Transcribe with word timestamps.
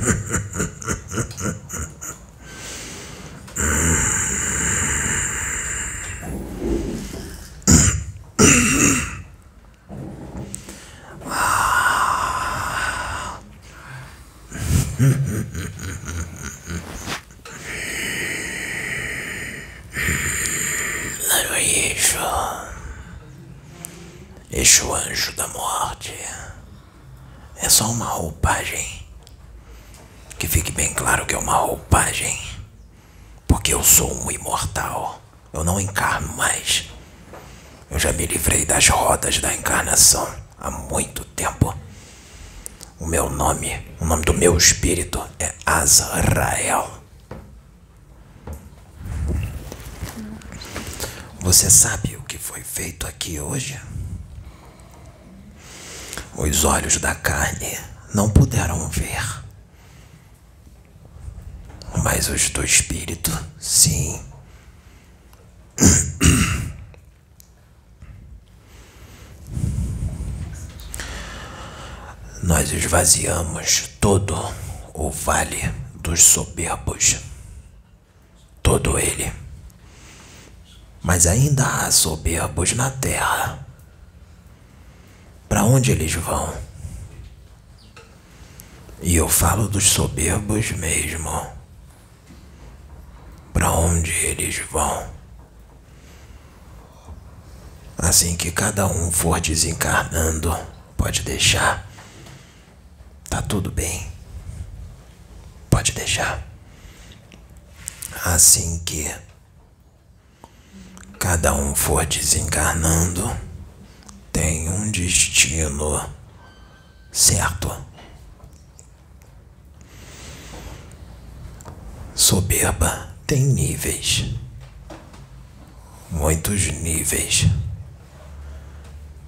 Ha 0.00 0.06
ha 0.06 0.34
ha. 0.34 0.49
Azrael. 45.98 47.02
Você 51.40 51.68
sabe 51.68 52.14
o 52.16 52.22
que 52.22 52.38
foi 52.38 52.62
feito 52.62 53.08
aqui 53.08 53.40
hoje? 53.40 53.80
Os 56.36 56.64
olhos 56.64 56.98
da 56.98 57.12
carne 57.14 57.76
não 58.14 58.30
puderam 58.30 58.88
ver, 58.88 59.42
mas 62.04 62.28
os 62.28 62.50
do 62.50 62.64
espírito, 62.64 63.32
sim. 63.58 64.24
Nós 72.42 72.72
esvaziamos 72.72 73.90
todo 74.00 74.36
o 74.94 75.10
vale 75.10 75.79
dos 76.10 76.24
soberbos, 76.24 77.20
todo 78.60 78.98
ele. 78.98 79.32
Mas 81.00 81.24
ainda 81.24 81.64
há 81.64 81.90
soberbos 81.92 82.72
na 82.72 82.90
terra. 82.90 83.64
Para 85.48 85.62
onde 85.62 85.92
eles 85.92 86.12
vão? 86.14 86.52
E 89.00 89.14
eu 89.14 89.28
falo 89.28 89.68
dos 89.68 89.84
soberbos 89.84 90.72
mesmo. 90.72 91.46
Para 93.52 93.70
onde 93.70 94.10
eles 94.10 94.58
vão? 94.68 95.08
Assim 97.96 98.36
que 98.36 98.50
cada 98.50 98.88
um 98.88 99.12
for 99.12 99.40
desencarnando, 99.40 100.58
pode 100.96 101.22
deixar. 101.22 101.88
Tá 103.28 103.40
tudo 103.40 103.70
bem. 103.70 104.19
Pode 105.80 105.92
deixar. 105.92 106.46
Assim 108.22 108.80
que 108.80 109.10
cada 111.18 111.54
um 111.54 111.74
for 111.74 112.04
desencarnando, 112.04 113.34
tem 114.30 114.68
um 114.68 114.90
destino 114.90 116.06
certo. 117.10 117.74
Soberba 122.14 123.16
tem 123.26 123.46
níveis, 123.46 124.26
muitos 126.10 126.66
níveis. 126.72 127.46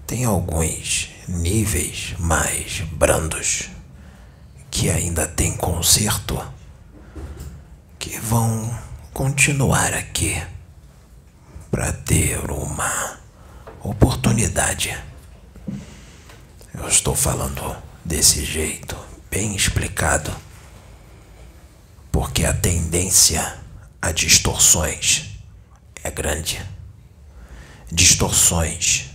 Tem 0.06 0.26
alguns 0.26 1.08
níveis 1.26 2.14
mais 2.18 2.80
brandos 2.92 3.70
que 4.72 4.88
ainda 4.88 5.28
tem 5.28 5.54
conserto 5.54 6.42
que 7.98 8.18
vão 8.18 8.76
continuar 9.12 9.92
aqui 9.92 10.42
para 11.70 11.92
ter 11.92 12.50
uma 12.50 13.20
oportunidade. 13.82 14.98
Eu 16.74 16.88
estou 16.88 17.14
falando 17.14 17.76
desse 18.02 18.44
jeito, 18.46 18.96
bem 19.30 19.54
explicado, 19.54 20.34
porque 22.10 22.46
a 22.46 22.54
tendência 22.54 23.60
a 24.00 24.10
distorções 24.10 25.36
é 26.02 26.10
grande. 26.10 26.64
Distorções 27.92 29.10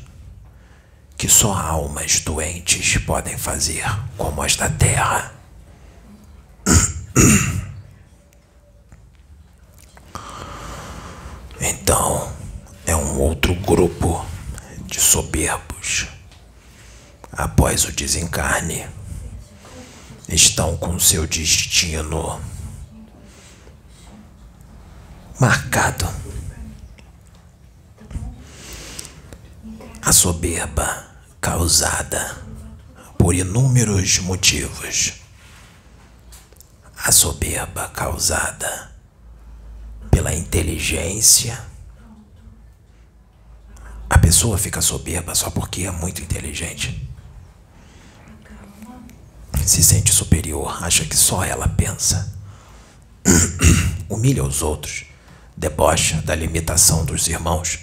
que 1.17 1.27
só 1.27 1.51
almas 1.51 2.19
doentes 2.19 2.97
podem 2.99 3.35
fazer, 3.39 3.83
como 4.15 4.43
as 4.43 4.55
da 4.55 4.69
Terra. 4.69 5.36
Então, 11.59 12.31
é 12.85 12.95
um 12.95 13.19
outro 13.19 13.55
grupo 13.55 14.23
de 14.85 14.99
soberbos. 14.99 16.07
Após 17.31 17.83
o 17.85 17.91
desencarne, 17.91 18.87
estão 20.29 20.77
com 20.77 20.99
seu 20.99 21.25
destino 21.25 22.39
marcado. 25.39 26.07
A 30.01 30.11
soberba 30.11 31.07
causada 31.41 32.37
por 33.17 33.33
inúmeros 33.33 34.19
motivos. 34.19 35.26
A 37.07 37.11
soberba 37.13 37.87
causada 37.87 38.91
pela 40.11 40.35
inteligência. 40.35 41.57
A 44.09 44.17
pessoa 44.17 44.57
fica 44.57 44.81
soberba 44.81 45.33
só 45.33 45.49
porque 45.49 45.83
é 45.83 45.91
muito 45.91 46.21
inteligente. 46.21 47.09
Se 49.65 49.81
sente 49.81 50.11
superior, 50.11 50.83
acha 50.83 51.05
que 51.05 51.15
só 51.15 51.45
ela 51.45 51.69
pensa. 51.69 52.37
Humilha 54.09 54.43
os 54.43 54.61
outros, 54.61 55.05
debocha 55.55 56.21
da 56.23 56.35
limitação 56.35 57.05
dos 57.05 57.29
irmãos. 57.29 57.79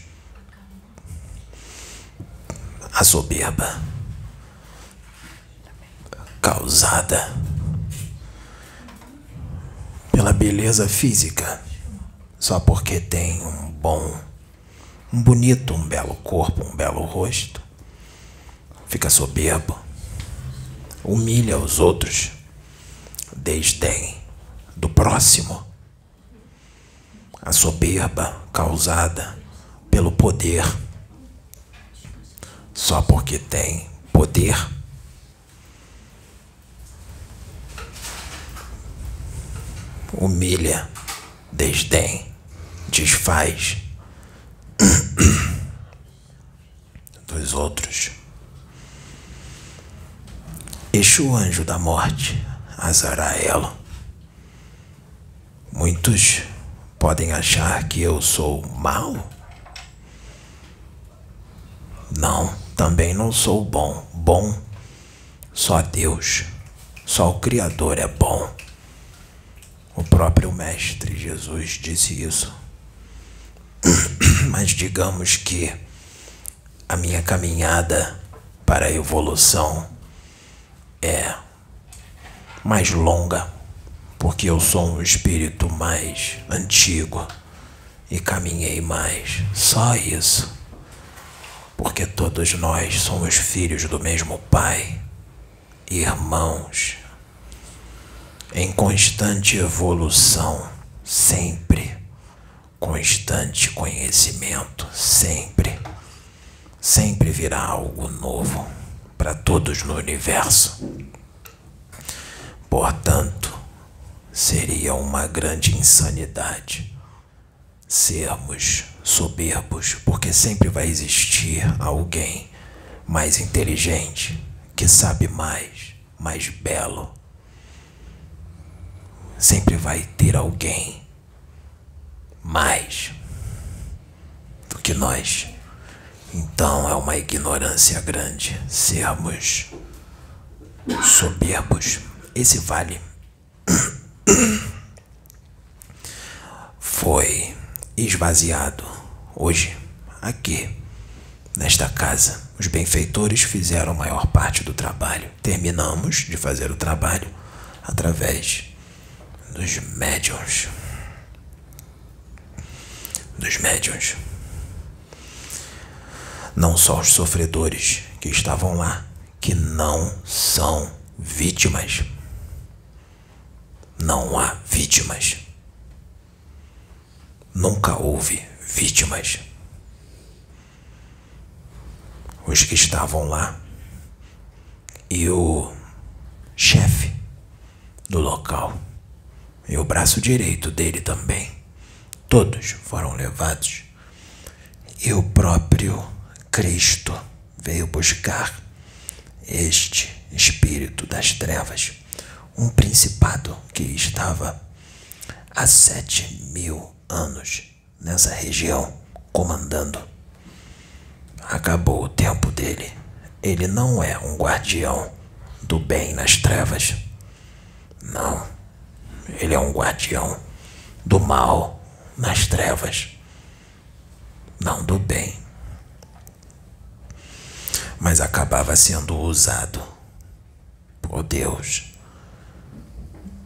A 2.93 3.03
soberba 3.03 3.81
causada 6.43 7.54
pela 10.15 10.33
beleza 10.33 10.89
física, 10.89 11.61
só 12.39 12.61
porque 12.61 13.01
tem 13.01 13.43
um 13.43 13.73
bom, 13.73 14.17
um 15.13 15.21
bonito, 15.21 15.75
um 15.75 15.89
belo 15.89 16.15
corpo, 16.15 16.65
um 16.65 16.77
belo 16.77 17.03
rosto, 17.03 17.61
fica 18.87 19.11
soberbo, 19.11 19.77
humilha 21.03 21.59
os 21.59 21.81
outros, 21.81 22.31
desdém 23.37 24.17
do 24.77 24.89
próximo. 24.89 25.67
A 27.43 27.53
soberba 27.53 28.41
causada 28.53 29.37
pelo 29.91 30.13
poder, 30.13 30.65
só 32.73 33.03
porque 33.03 33.37
tem 33.37 33.91
poder 34.13 34.55
humilha, 40.19 40.89
desdém, 41.53 42.27
desfaz 42.89 43.79
dos 47.27 47.55
outros. 47.55 48.11
Exu, 50.93 51.35
anjo 51.35 51.65
da 51.65 51.79
morte, 51.79 52.45
Azarael. 52.79 53.77
Muitos 55.73 56.43
podem 56.99 57.33
achar 57.33 57.89
que 57.89 58.01
eu 58.01 58.23
sou 58.23 58.65
mau. 58.79 59.31
Não, 62.17 62.55
também 62.77 63.13
não 63.13 63.33
sou 63.33 63.65
bom. 63.65 64.07
Bom, 64.15 64.57
só 65.53 65.83
Deus, 65.83 66.45
só 67.05 67.31
o 67.31 67.41
Criador 67.41 67.99
é 67.99 68.07
bom. 68.07 68.55
O 69.97 70.03
próprio 70.03 70.51
Mestre 70.53 71.17
Jesus 71.17 71.79
disse 71.81 72.23
isso. 72.23 72.53
Mas 74.51 74.71
digamos 74.71 75.37
que 75.37 75.73
a 76.89 76.97
minha 76.97 77.23
caminhada 77.23 78.21
para 78.67 78.87
a 78.87 78.91
evolução 78.91 79.89
é 81.01 81.35
mais 82.65 82.91
longa, 82.91 83.47
porque 84.19 84.51
eu 84.51 84.59
sou 84.59 84.97
um 84.97 85.03
espírito 85.03 85.71
mais 85.71 86.39
antigo 86.51 87.27
e 88.11 88.19
caminhei 88.19 88.81
mais. 88.81 89.43
Só 89.55 89.95
isso. 89.95 90.53
Porque 91.77 92.07
todos 92.07 92.55
nós 92.55 93.01
somos 93.01 93.37
filhos 93.37 93.85
do 93.85 94.01
mesmo 94.01 94.39
Pai, 94.51 95.01
irmãos, 95.91 96.97
em 98.55 98.71
constante 98.71 99.57
evolução, 99.57 100.71
sempre. 101.03 101.99
Constante 102.79 103.71
conhecimento, 103.71 104.87
sempre. 104.95 105.77
Sempre 106.81 107.31
virá 107.31 107.61
algo 107.61 108.09
novo 108.09 108.65
para 109.19 109.35
todos 109.35 109.83
no 109.83 109.97
universo. 109.97 110.89
Portanto, 112.71 113.53
seria 114.33 114.95
uma 114.95 115.27
grande 115.27 115.77
insanidade 115.77 116.97
sermos 117.89 118.85
soberbos, 119.03 119.95
porque 120.05 120.33
sempre 120.33 120.69
vai 120.69 120.87
existir 120.87 121.63
alguém 121.81 122.49
mais 123.07 123.41
inteligente, 123.41 124.43
que 124.77 124.87
sabe 124.89 125.29
mais, 125.29 125.95
mais 126.19 126.49
belo. 126.49 127.24
Sempre 129.45 129.77
vai 129.77 130.01
ter 130.17 130.37
alguém 130.37 131.07
mais 132.43 133.13
do 134.71 134.79
que 134.79 134.95
nós. 134.95 135.49
Então 136.33 136.89
é 136.89 136.95
uma 136.95 137.15
ignorância 137.15 138.01
grande 138.01 138.59
sermos 138.67 139.67
soberbos. 141.03 142.01
Esse 142.35 142.57
vale 142.61 142.99
foi 146.81 147.55
esvaziado. 147.99 148.83
Hoje, 149.37 149.77
aqui, 150.23 150.75
nesta 151.55 151.87
casa, 151.91 152.51
os 152.59 152.67
benfeitores 152.67 153.43
fizeram 153.43 153.93
a 153.93 153.95
maior 153.95 154.27
parte 154.29 154.65
do 154.65 154.73
trabalho. 154.73 155.31
Terminamos 155.43 156.25
de 156.25 156.39
fazer 156.39 156.71
o 156.71 156.77
trabalho 156.77 157.29
através 157.83 158.74
dos 159.55 159.79
médiums. 159.97 160.69
Dos 163.39 163.59
médiums. 163.59 164.17
Não 166.55 166.77
só 166.77 167.01
os 167.01 167.13
sofredores 167.13 168.03
que 168.21 168.29
estavam 168.29 168.75
lá, 168.75 169.07
que 169.41 169.55
não 169.55 170.15
são 170.25 170.93
vítimas. 171.19 172.05
Não 173.99 174.39
há 174.39 174.55
vítimas 174.67 175.45
nunca 177.55 177.97
houve 177.97 178.45
vítimas. 178.61 179.39
Os 182.47 182.65
que 182.65 182.75
estavam 182.75 183.25
lá 183.25 183.59
e 185.09 185.29
o 185.31 185.73
chefe 186.57 187.15
do 188.11 188.19
local 188.19 188.77
e 189.69 189.77
o 189.79 189.85
braço 189.85 190.21
direito 190.21 190.71
dele 190.71 191.01
também, 191.01 191.51
todos 192.29 192.71
foram 192.71 193.15
levados. 193.15 193.83
E 195.01 195.13
o 195.13 195.23
próprio 195.23 196.05
Cristo 196.51 197.19
veio 197.59 197.87
buscar 197.87 198.61
este 199.47 200.11
espírito 200.33 201.07
das 201.07 201.33
trevas, 201.33 201.93
um 202.57 202.69
principado 202.69 203.57
que 203.73 203.83
estava 203.83 204.61
há 205.51 205.67
sete 205.67 206.43
mil 206.53 206.95
anos 207.09 207.65
nessa 208.01 208.35
região 208.35 208.99
comandando. 209.33 209.99
Acabou 211.43 212.05
o 212.05 212.09
tempo 212.09 212.51
dele. 212.51 212.91
Ele 213.43 213.67
não 213.67 214.03
é 214.03 214.19
um 214.19 214.37
guardião 214.37 215.13
do 215.63 215.79
bem 215.79 216.15
nas 216.15 216.37
trevas. 216.37 216.95
Não. 218.01 218.54
Ele 219.29 219.55
é 219.55 219.59
um 219.59 219.73
guardião 219.73 220.39
do 221.05 221.21
mal 221.21 221.81
nas 222.17 222.47
trevas. 222.47 223.11
Não 224.61 224.85
do 224.85 224.99
bem. 224.99 225.39
Mas 227.99 228.21
acabava 228.21 228.77
sendo 228.77 229.17
usado 229.17 229.83
por 231.01 231.23
Deus 231.23 231.93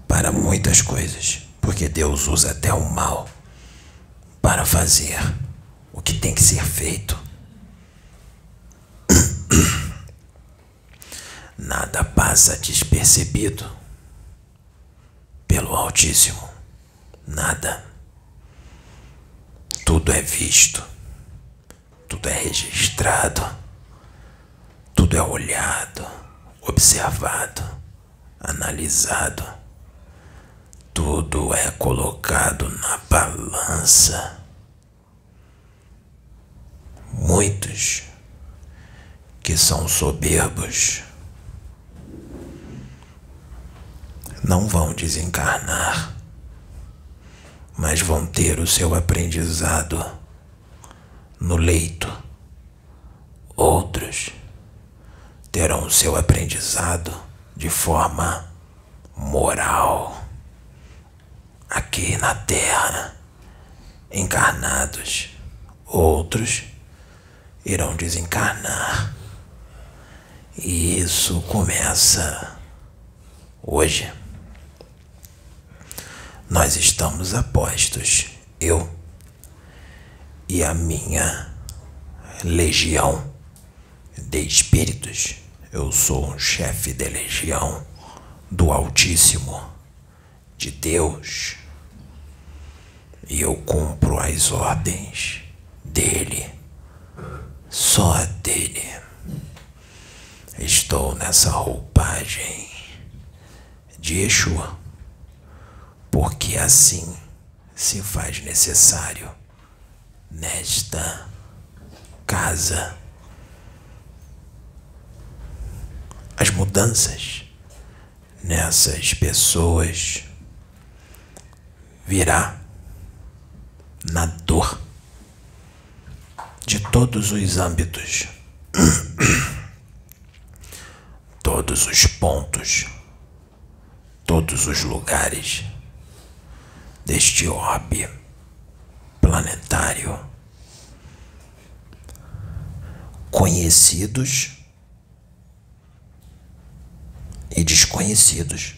para 0.07 0.33
muitas 0.33 0.83
coisas, 0.83 1.43
porque 1.61 1.89
Deus 1.89 2.27
usa 2.27 2.51
até 2.51 2.73
o 2.73 2.91
mal 2.91 3.29
para 4.41 4.65
fazer 4.65 5.19
o 5.93 6.01
que 6.01 6.15
tem 6.15 6.35
que 6.35 6.43
ser 6.43 6.65
feito. 6.65 7.19
Nada 11.57 12.03
passa 12.03 12.57
despercebido 12.57 13.78
pelo 15.59 15.75
Altíssimo. 15.75 16.49
Nada. 17.27 17.85
Tudo 19.85 20.13
é 20.13 20.23
visto. 20.23 20.81
Tudo 22.09 22.29
é 22.29 22.33
registrado. 22.33 23.45
Tudo 24.95 25.17
é 25.17 25.23
olhado, 25.23 26.07
observado, 26.63 27.63
analisado 28.41 29.59
tudo 30.93 31.55
é 31.55 31.71
colocado 31.73 32.69
na 32.69 32.99
balança. 33.09 34.39
Muitos 37.13 38.03
que 39.41 39.57
são 39.57 39.87
soberbos 39.87 41.05
não 44.43 44.67
vão 44.67 44.93
desencarnar, 44.93 46.15
mas 47.77 48.01
vão 48.01 48.27
ter 48.27 48.59
o 48.59 48.67
seu 48.67 48.95
aprendizado 48.95 50.05
no 51.41 51.57
leito. 51.57 52.13
Outros 53.57 54.31
terão 55.51 55.85
o 55.85 55.91
seu 55.91 56.17
aprendizado 56.17 57.13
de 57.57 57.69
forma 57.69 58.49
moral 59.17 60.25
aqui 61.69 62.17
na 62.17 62.35
terra, 62.35 63.17
encarnados. 64.11 65.31
Outros 65.85 66.65
irão 67.65 67.97
desencarnar. 67.97 69.15
E 70.57 70.99
isso 70.99 71.41
começa 71.43 72.57
hoje. 73.63 74.18
Nós 76.51 76.77
estamos 76.77 77.35
apostos, 77.35 78.29
eu 78.59 78.89
e 80.49 80.65
a 80.65 80.73
minha 80.73 81.53
legião 82.43 83.35
de 84.17 84.41
espíritos. 84.41 85.37
Eu 85.71 85.93
sou 85.93 86.33
um 86.33 86.39
chefe 86.39 86.95
de 86.95 87.07
legião 87.07 87.87
do 88.51 88.73
Altíssimo, 88.73 89.63
de 90.57 90.71
Deus 90.71 91.57
e 93.29 93.43
eu 93.43 93.55
cumpro 93.55 94.19
as 94.19 94.51
ordens 94.51 95.43
dele, 95.85 96.51
só 97.69 98.25
dele. 98.43 98.89
Estou 100.59 101.15
nessa 101.15 101.51
roupagem 101.51 102.71
de 103.99 104.21
Yeshua, 104.21 104.79
porque 106.11 106.57
assim 106.57 107.17
se 107.75 108.03
faz 108.03 108.43
necessário 108.43 109.31
nesta 110.31 111.29
casa. 112.27 112.97
As 116.37 116.51
mudanças 116.51 117.45
nessas 118.43 119.15
pessoas 119.15 120.25
virá 122.07 122.61
na 124.11 124.27
dor 124.27 124.81
de 126.67 126.81
todos 126.81 127.33
os 127.33 127.57
âmbitos, 127.57 128.29
todos 131.43 131.87
os 131.87 132.07
pontos, 132.07 132.87
todos 134.25 134.67
os 134.67 134.85
lugares 134.85 135.65
deste 137.09 137.49
orbe 137.49 138.07
planetário, 139.19 140.21
conhecidos 143.31 144.59
e 147.57 147.65
desconhecidos. 147.65 148.75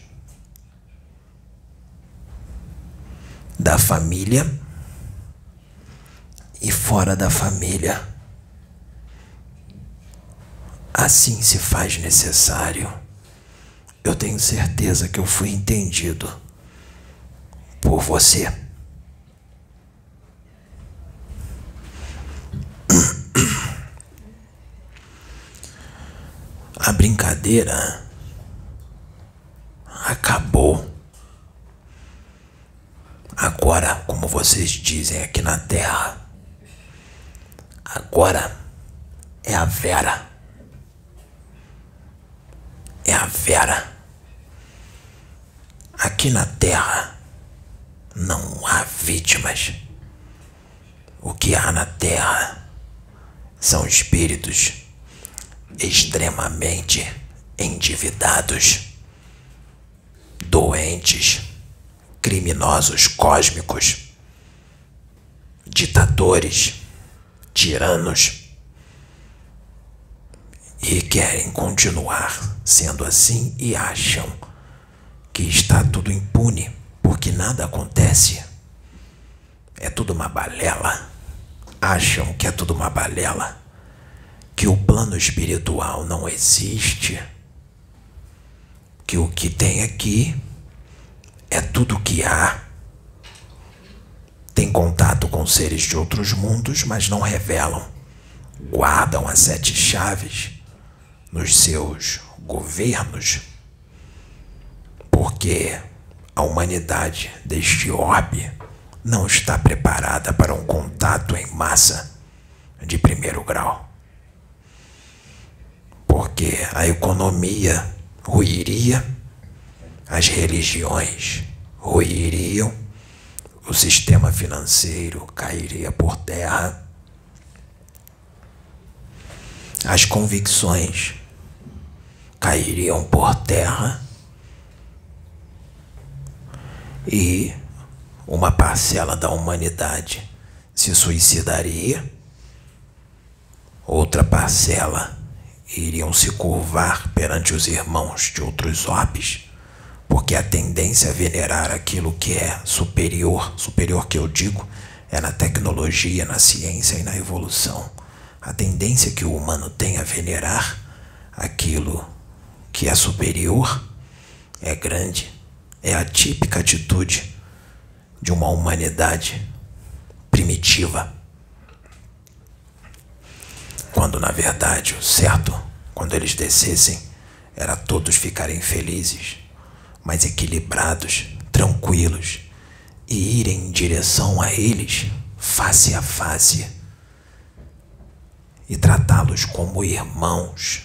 da 3.59 3.77
família 3.77 4.59
e 6.59 6.71
fora 6.71 7.15
da 7.15 7.29
família. 7.29 8.01
Assim 10.91 11.43
se 11.43 11.59
faz 11.59 11.99
necessário. 11.99 12.91
Eu 14.03 14.15
tenho 14.15 14.39
certeza 14.39 15.07
que 15.07 15.19
eu 15.19 15.27
fui 15.27 15.51
entendido 15.51 16.40
por 17.81 17.99
você. 17.99 18.47
A 26.79 26.91
brincadeira 26.93 28.05
acabou. 29.85 30.89
Agora, 33.35 33.95
como 34.07 34.27
vocês 34.27 34.69
dizem 34.69 35.23
aqui 35.23 35.41
na 35.41 35.57
Terra, 35.57 36.17
agora 37.83 38.55
é 39.43 39.55
a 39.55 39.65
Vera. 39.65 40.27
É 43.05 43.13
a 43.13 43.25
Vera. 43.25 43.91
Aqui 45.93 46.29
na 46.29 46.45
Terra 46.45 47.20
não 48.15 48.65
há 48.65 48.83
vítimas. 48.83 49.73
O 51.21 51.33
que 51.33 51.55
há 51.55 51.71
na 51.71 51.85
Terra 51.85 52.69
são 53.59 53.85
espíritos 53.85 54.73
extremamente 55.79 57.11
endividados, 57.57 58.87
doentes, 60.45 61.41
criminosos 62.21 63.07
cósmicos, 63.07 64.09
ditadores, 65.65 66.81
tiranos 67.53 68.49
e 70.81 71.01
querem 71.01 71.51
continuar 71.51 72.57
sendo 72.65 73.05
assim 73.05 73.55
e 73.59 73.75
acham 73.75 74.27
que 75.31 75.43
está 75.43 75.83
tudo 75.83 76.11
impune 76.11 76.80
porque 77.01 77.31
nada 77.31 77.65
acontece. 77.65 78.43
É 79.77 79.89
tudo 79.89 80.13
uma 80.13 80.29
balela. 80.29 81.09
Acham 81.81 82.33
que 82.33 82.45
é 82.45 82.51
tudo 82.51 82.73
uma 82.73 82.89
balela 82.89 83.61
que 84.55 84.67
o 84.67 84.77
plano 84.77 85.17
espiritual 85.17 86.05
não 86.05 86.29
existe, 86.29 87.19
que 89.07 89.17
o 89.17 89.27
que 89.27 89.49
tem 89.49 89.81
aqui 89.81 90.39
é 91.49 91.59
tudo 91.59 91.99
que 91.99 92.23
há. 92.23 92.61
Tem 94.53 94.71
contato 94.71 95.27
com 95.27 95.47
seres 95.47 95.81
de 95.81 95.97
outros 95.97 96.33
mundos, 96.33 96.83
mas 96.83 97.09
não 97.09 97.21
revelam. 97.21 97.89
Guardam 98.69 99.27
as 99.27 99.39
sete 99.39 99.73
chaves 99.73 100.51
nos 101.31 101.57
seus 101.57 102.19
governos, 102.45 103.41
porque 105.09 105.81
a 106.35 106.41
humanidade 106.43 107.31
deste 107.45 107.91
orbe 107.91 108.49
não 109.03 109.25
está 109.25 109.57
preparada 109.57 110.31
para 110.31 110.53
um 110.53 110.65
contato 110.65 111.35
em 111.35 111.45
massa 111.53 112.19
de 112.81 112.97
primeiro 112.97 113.43
grau. 113.43 113.89
Porque 116.07 116.57
a 116.73 116.87
economia 116.87 117.93
ruiria, 118.23 119.03
as 120.07 120.27
religiões 120.27 121.43
ruiriam, 121.77 122.73
o 123.67 123.73
sistema 123.73 124.31
financeiro 124.31 125.25
cairia 125.35 125.91
por 125.91 126.15
terra, 126.17 126.87
as 129.85 130.05
convicções 130.05 131.15
cairiam 132.39 133.03
por 133.05 133.33
terra 133.35 134.01
e 137.07 137.53
uma 138.27 138.51
parcela 138.51 139.15
da 139.15 139.29
humanidade 139.29 140.29
se 140.73 140.93
suicidaria, 140.95 142.03
outra 143.85 144.23
parcela 144.23 145.17
iriam 145.75 146.11
se 146.11 146.31
curvar 146.31 147.11
perante 147.13 147.53
os 147.53 147.67
irmãos 147.67 148.31
de 148.33 148.41
outros 148.41 148.87
orbes, 148.87 149.49
porque 150.07 150.35
a 150.35 150.43
tendência 150.43 151.09
a 151.09 151.13
venerar 151.13 151.71
aquilo 151.71 152.13
que 152.13 152.33
é 152.33 152.59
superior, 152.65 153.53
superior 153.57 154.07
que 154.07 154.17
eu 154.17 154.27
digo, 154.27 154.67
é 155.09 155.19
na 155.19 155.31
tecnologia, 155.31 156.25
na 156.25 156.39
ciência 156.39 156.97
e 156.97 157.03
na 157.03 157.15
evolução. 157.17 157.89
A 158.41 158.53
tendência 158.53 159.11
que 159.11 159.25
o 159.25 159.35
humano 159.35 159.69
tem 159.69 159.97
a 159.97 160.03
venerar 160.03 160.77
aquilo 161.31 162.05
que 162.71 162.87
é 162.87 162.95
superior 162.95 163.83
é 164.61 164.75
grande, 164.75 165.31
é 165.81 165.93
a 165.93 166.05
típica 166.05 166.59
atitude 166.59 167.35
de 168.21 168.31
uma 168.31 168.49
humanidade 168.49 169.41
primitiva. 170.29 171.11
Quando 173.91 174.19
na 174.19 174.31
verdade 174.31 174.93
o 174.93 175.01
certo, 175.01 175.53
quando 175.93 176.13
eles 176.13 176.35
descessem, 176.35 177.01
era 177.55 177.75
todos 177.75 178.15
ficarem 178.15 178.61
felizes, 178.61 179.37
mas 180.03 180.23
equilibrados, 180.23 181.27
tranquilos 181.51 182.39
e 183.07 183.39
irem 183.39 183.67
em 183.67 183.71
direção 183.71 184.41
a 184.41 184.53
eles, 184.53 185.07
face 185.37 185.93
a 185.93 186.01
face, 186.01 186.65
e 188.69 188.77
tratá-los 188.77 189.43
como 189.43 189.83
irmãos, 189.83 190.83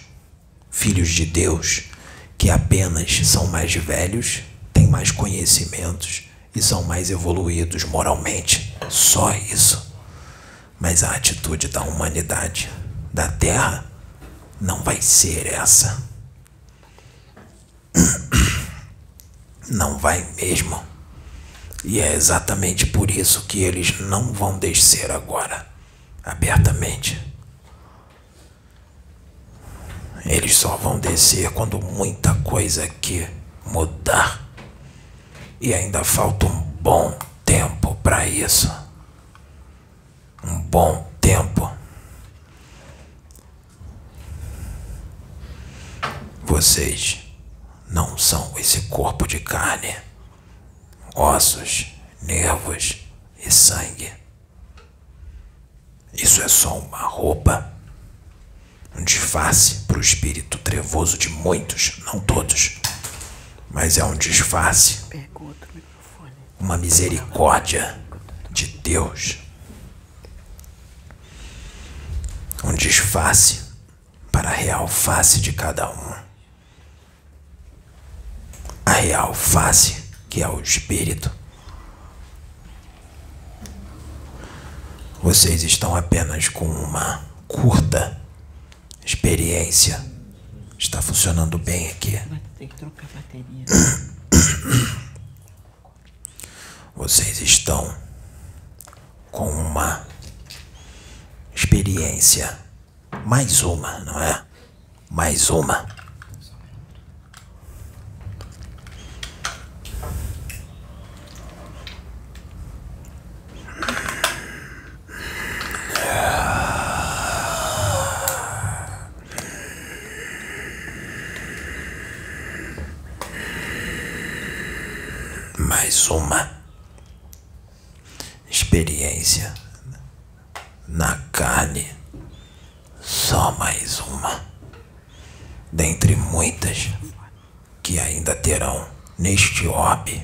filhos 0.69 1.09
de 1.09 1.25
Deus, 1.25 1.83
que 2.37 2.49
apenas 2.49 3.25
são 3.25 3.47
mais 3.47 3.73
velhos, 3.73 4.43
têm 4.77 4.85
mais 4.85 5.09
conhecimentos 5.09 6.29
e 6.53 6.61
são 6.61 6.83
mais 6.83 7.09
evoluídos 7.09 7.83
moralmente. 7.83 8.77
Só 8.87 9.33
isso. 9.33 9.91
Mas 10.79 11.03
a 11.03 11.15
atitude 11.15 11.67
da 11.69 11.81
humanidade 11.81 12.69
da 13.11 13.27
terra 13.27 13.85
não 14.61 14.83
vai 14.83 15.01
ser 15.01 15.47
essa. 15.47 16.05
Não 19.69 19.97
vai 19.97 20.25
mesmo. 20.37 20.81
E 21.83 21.99
é 21.99 22.13
exatamente 22.13 22.85
por 22.85 23.11
isso 23.11 23.45
que 23.47 23.63
eles 23.63 23.99
não 23.99 24.31
vão 24.31 24.57
descer 24.57 25.11
agora, 25.11 25.67
abertamente. 26.23 27.19
Eles 30.25 30.55
só 30.55 30.77
vão 30.77 30.97
descer 30.97 31.51
quando 31.51 31.81
muita 31.81 32.33
coisa 32.35 32.85
aqui 32.85 33.27
mudar. 33.65 34.46
E 35.59 35.73
ainda 35.73 36.03
falta 36.03 36.45
um 36.45 36.61
bom 36.81 37.17
tempo 37.43 37.95
para 38.03 38.27
isso. 38.27 38.71
Um 40.43 40.61
bom 40.61 41.11
tempo. 41.19 41.71
Vocês 46.43 47.19
não 47.89 48.17
são 48.17 48.53
esse 48.57 48.81
corpo 48.83 49.27
de 49.27 49.39
carne, 49.39 49.95
ossos, 51.15 51.87
nervos 52.21 53.07
e 53.37 53.51
sangue. 53.51 54.11
Isso 56.13 56.41
é 56.41 56.47
só 56.47 56.77
uma 56.79 57.01
roupa, 57.01 57.73
um 58.97 59.03
disfarce 59.03 59.85
para 59.87 59.97
o 59.97 60.01
espírito 60.01 60.57
trevoso 60.59 61.17
de 61.17 61.29
muitos, 61.29 61.99
não 62.05 62.19
todos, 62.19 62.79
mas 63.69 63.97
é 63.97 64.03
um 64.03 64.15
disfarce, 64.15 65.05
uma 66.59 66.77
misericórdia 66.77 67.99
de 68.49 68.67
Deus, 68.67 69.37
um 72.63 72.73
disfarce 72.73 73.65
para 74.31 74.49
a 74.49 74.53
real 74.53 74.87
face 74.87 75.39
de 75.41 75.53
cada 75.53 75.89
um 75.89 76.27
a 78.87 78.93
real 78.93 79.33
face, 79.33 80.01
que 80.29 80.41
é 80.41 80.47
o 80.47 80.61
espírito. 80.61 81.29
Vocês 85.21 85.61
estão 85.61 85.93
apenas 85.93 86.47
com 86.47 86.65
uma 86.65 87.25
curta 87.49 88.17
experiência. 89.05 90.06
Está 90.77 91.01
funcionando 91.01 91.57
bem 91.57 91.89
aqui. 91.89 92.19
Tem 92.57 92.67
que 92.67 92.75
trocar 92.75 93.07
bateria. 93.15 93.65
Vocês 96.95 97.41
estão 97.41 97.95
com 99.31 99.49
uma 99.49 100.05
experiência. 101.53 102.59
Mais 103.25 103.63
uma, 103.63 103.99
não 103.99 104.21
é? 104.21 104.45
Mais 105.09 105.49
uma 105.49 105.87
mais 125.87 126.09
uma 126.09 126.51
experiência 128.49 129.53
na 130.85 131.17
carne, 131.31 131.87
só 132.99 133.53
mais 133.53 133.99
uma, 134.01 134.41
dentre 135.71 136.15
muitas 136.15 136.89
que 137.83 137.99
ainda 137.99 138.35
terão 138.35 138.87
neste 139.17 139.67
orbe 139.67 140.21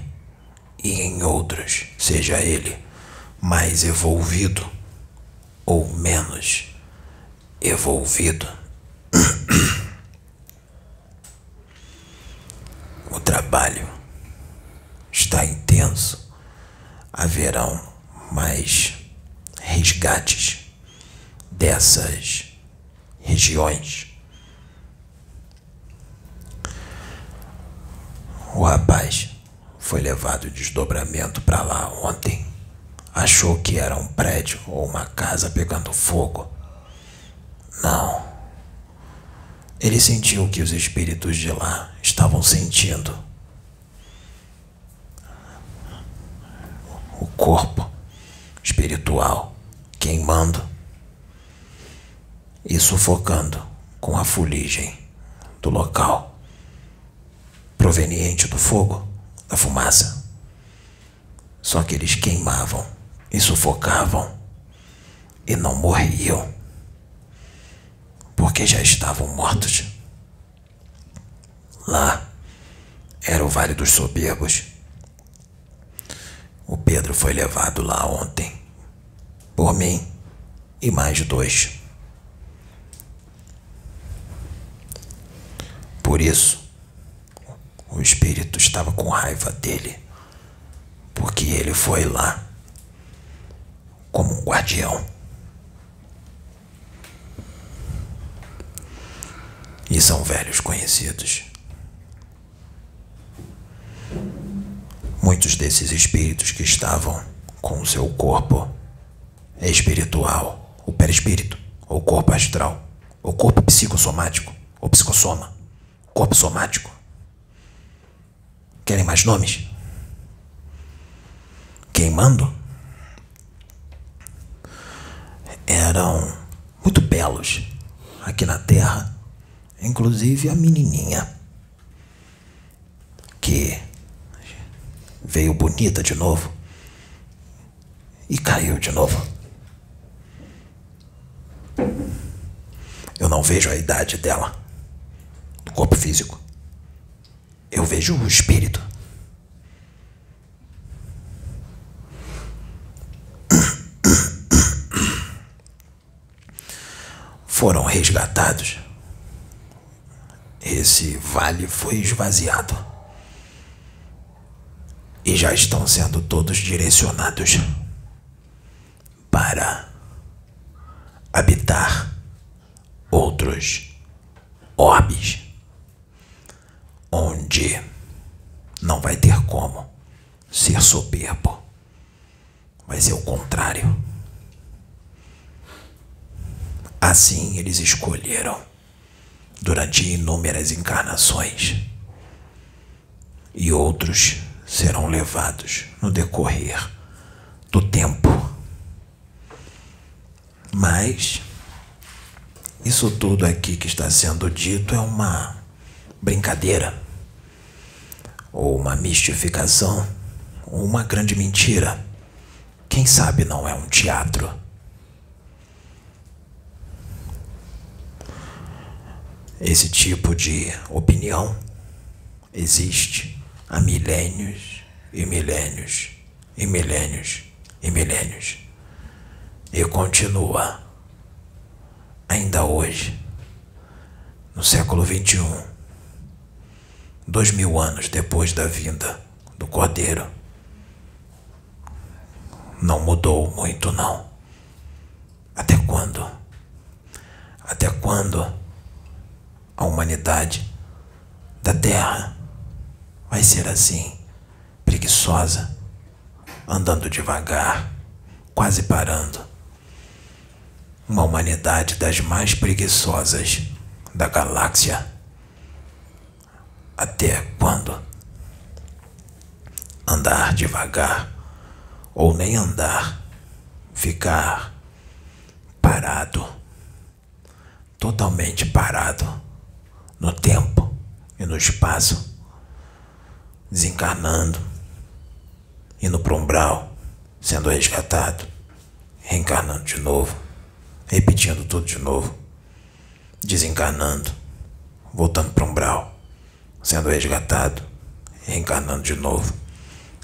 e 0.83 1.01
em 1.01 1.23
outros, 1.23 1.85
seja 1.97 2.39
ele 2.39 2.77
mais 3.41 3.83
evolvido 3.83 4.69
ou 5.65 5.87
menos 5.87 6.67
evolvido. 7.61 8.47
o 13.09 13.19
trabalho 13.19 13.89
está 15.11 15.43
intenso. 15.45 16.31
Haverão 17.11 17.93
mais 18.31 18.93
resgates 19.61 20.71
dessas 21.51 22.53
regiões. 23.21 24.12
O 28.55 28.65
rapaz 28.65 29.31
foi 29.79 29.99
levado 29.99 30.47
de 30.47 30.57
desdobramento 30.57 31.41
para 31.41 31.63
lá 31.63 31.91
ontem. 32.03 32.45
Achou 33.13 33.59
que 33.59 33.79
era 33.79 33.95
um 33.97 34.07
prédio 34.07 34.59
ou 34.67 34.85
uma 34.85 35.07
casa 35.07 35.49
pegando 35.49 35.91
fogo. 35.91 36.51
Não. 37.81 38.23
Ele 39.79 39.99
sentiu 39.99 40.47
que 40.49 40.61
os 40.61 40.71
espíritos 40.71 41.35
de 41.35 41.51
lá 41.51 41.91
estavam 42.01 42.43
sentindo. 42.43 43.17
O 47.19 47.25
corpo 47.35 47.89
espiritual 48.63 49.55
queimando 49.99 50.63
e 52.63 52.79
sufocando 52.79 53.65
com 53.99 54.15
a 54.15 54.23
fuligem 54.23 54.97
do 55.59 55.69
local 55.71 56.32
proveniente 57.83 58.47
do 58.47 58.57
fogo, 58.57 59.05
da 59.49 59.57
fumaça. 59.57 60.23
Só 61.61 61.83
que 61.83 61.93
eles 61.95 62.15
queimavam 62.15 62.87
e 63.29 63.41
sufocavam 63.41 64.39
e 65.45 65.53
não 65.57 65.75
morriam 65.75 66.53
porque 68.37 68.65
já 68.65 68.81
estavam 68.81 69.27
mortos. 69.35 69.83
Lá 71.85 72.25
era 73.21 73.43
o 73.43 73.49
Vale 73.49 73.73
dos 73.73 73.91
Soberbos. 73.91 74.63
O 76.65 76.77
Pedro 76.77 77.13
foi 77.13 77.33
levado 77.33 77.81
lá 77.81 78.05
ontem 78.05 78.61
por 79.57 79.73
mim 79.73 80.07
e 80.81 80.89
mais 80.89 81.19
dois. 81.19 81.81
Por 86.01 86.21
isso, 86.21 86.62
o 87.95 88.01
espírito 88.01 88.57
estava 88.57 88.91
com 88.91 89.07
raiva 89.09 89.51
dele, 89.51 89.99
porque 91.13 91.45
ele 91.45 91.73
foi 91.73 92.05
lá 92.05 92.43
como 94.11 94.33
um 94.33 94.43
guardião. 94.43 95.05
E 99.89 100.01
são 100.01 100.23
velhos 100.23 100.59
conhecidos. 100.59 101.43
Muitos 105.21 105.55
desses 105.55 105.91
espíritos 105.91 106.51
que 106.51 106.63
estavam 106.63 107.23
com 107.61 107.79
o 107.79 107.85
seu 107.85 108.09
corpo 108.09 108.73
espiritual, 109.61 110.75
o 110.83 110.91
perispírito, 110.91 111.59
ou 111.87 112.01
corpo 112.01 112.33
astral, 112.33 112.87
ou 113.21 113.33
corpo 113.33 113.61
psicossomático, 113.61 114.51
ou 114.81 114.89
psicossoma, 114.89 115.53
corpo 116.11 116.33
somático. 116.33 117.02
Querem 118.85 119.03
mais 119.03 119.23
nomes? 119.23 119.67
Queimando? 121.91 122.53
Eram 125.65 126.37
muito 126.83 127.01
belos 127.01 127.63
aqui 128.25 128.45
na 128.45 128.59
Terra 128.59 129.13
inclusive 129.83 130.49
a 130.49 130.55
menininha 130.55 131.29
que 133.41 133.77
veio 135.23 135.53
bonita 135.53 136.01
de 136.01 136.15
novo 136.15 136.51
e 138.29 138.37
caiu 138.37 138.79
de 138.79 138.91
novo. 138.91 139.27
Eu 143.19 143.29
não 143.29 143.43
vejo 143.43 143.69
a 143.69 143.75
idade 143.75 144.17
dela, 144.17 144.55
do 145.65 145.71
corpo 145.73 145.95
físico. 145.95 146.39
Eu 147.75 147.83
vejo 147.83 148.15
o 148.15 148.27
espírito. 148.27 148.79
Foram 157.47 157.83
resgatados. 157.83 158.77
Esse 160.61 161.17
vale 161.17 161.67
foi 161.67 161.95
esvaziado. 161.95 162.77
E 165.25 165.35
já 165.35 165.51
estão 165.51 165.87
sendo 165.87 166.21
todos 166.21 166.57
direcionados 166.57 167.57
para 169.31 169.89
habitar 171.33 172.13
outros 173.09 173.95
orbes 174.77 175.52
onde 177.13 177.79
não 178.81 178.99
vai 178.99 179.15
ter 179.15 179.39
como 179.45 179.87
ser 180.51 180.81
soberbo. 180.81 181.61
Vai 182.87 182.99
ser 182.99 183.13
o 183.13 183.21
contrário. 183.21 183.95
Assim 186.99 187.57
eles 187.57 187.79
escolheram 187.79 188.59
durante 189.61 190.09
inúmeras 190.09 190.71
encarnações, 190.71 191.77
e 193.53 193.71
outros 193.71 194.37
serão 194.65 195.07
levados 195.07 195.85
no 196.01 196.09
decorrer 196.09 196.89
do 197.71 197.81
tempo. 197.81 198.29
Mas 200.73 201.41
isso 202.83 203.11
tudo 203.11 203.45
aqui 203.45 203.77
que 203.77 203.85
está 203.87 204.09
sendo 204.09 204.49
dito 204.49 204.95
é 204.95 204.99
uma 204.99 205.63
brincadeira, 206.21 207.02
ou 208.53 208.77
uma 208.77 208.95
mistificação, 208.95 210.07
ou 210.65 210.85
uma 210.85 211.03
grande 211.03 211.35
mentira. 211.35 211.99
Quem 212.87 213.05
sabe 213.05 213.43
não 213.43 213.67
é 213.67 213.73
um 213.73 213.87
teatro. 213.89 214.49
Esse 219.59 219.89
tipo 219.89 220.35
de 220.35 220.71
opinião 220.89 221.55
existe 222.53 223.41
há 223.67 223.81
milênios 223.81 224.83
e 225.11 225.25
milênios 225.25 226.11
e 226.55 226.67
milênios 226.67 227.43
e 227.81 227.89
milênios 227.89 228.63
e 229.73 229.83
continua 229.85 230.79
ainda 232.29 232.63
hoje, 232.63 233.19
no 234.55 234.63
século 234.63 235.03
XXI, 235.03 235.39
dois 237.33 237.51
mil 237.51 237.79
anos 237.79 238.07
depois 238.07 238.53
da 238.53 238.67
vinda 238.67 239.19
do 239.57 239.65
Cordeiro. 239.67 240.25
Não 242.81 242.99
mudou 242.99 243.49
muito, 243.51 243.91
não. 243.91 244.25
Até 245.55 245.75
quando? 245.77 246.25
Até 247.65 247.89
quando? 247.89 248.63
a 249.75 249.85
humanidade 249.85 250.71
da 251.61 251.73
Terra 251.73 252.35
vai 253.29 253.43
ser 253.43 253.67
assim, 253.67 254.17
preguiçosa, 254.85 255.75
andando 256.67 257.09
devagar, 257.09 257.91
quase 258.53 258.83
parando. 258.83 259.41
Uma 261.09 261.23
humanidade 261.23 261.95
das 261.95 262.21
mais 262.21 262.55
preguiçosas 262.55 263.63
da 264.13 264.29
galáxia. 264.29 265.12
Até 266.95 267.41
quando? 267.57 267.99
Andar 270.07 270.53
devagar, 270.53 271.31
ou 272.13 272.35
nem 272.35 272.55
andar, 272.55 273.21
ficar 273.93 274.73
parado, 275.81 276.45
totalmente 277.97 278.65
parado 278.65 279.41
no 280.19 280.31
tempo 280.31 280.95
e 281.39 281.45
no 281.45 281.57
espaço, 281.57 282.37
desencarnando, 283.71 284.59
indo 286.01 286.19
para 286.19 286.35
umbral, 286.35 286.95
sendo 287.41 287.69
resgatado, 287.69 288.45
reencarnando 289.19 289.83
de 289.83 289.99
novo, 289.99 290.35
repetindo 291.07 291.65
tudo 291.65 291.85
de 291.85 291.97
novo, 291.97 292.37
desencarnando, 293.41 294.31
voltando 295.13 295.51
para 295.53 295.65
umbral, 295.65 296.12
sendo 296.83 297.07
resgatado, 297.07 297.81
reencarnando 298.45 299.01
de 299.01 299.15
novo, 299.15 299.53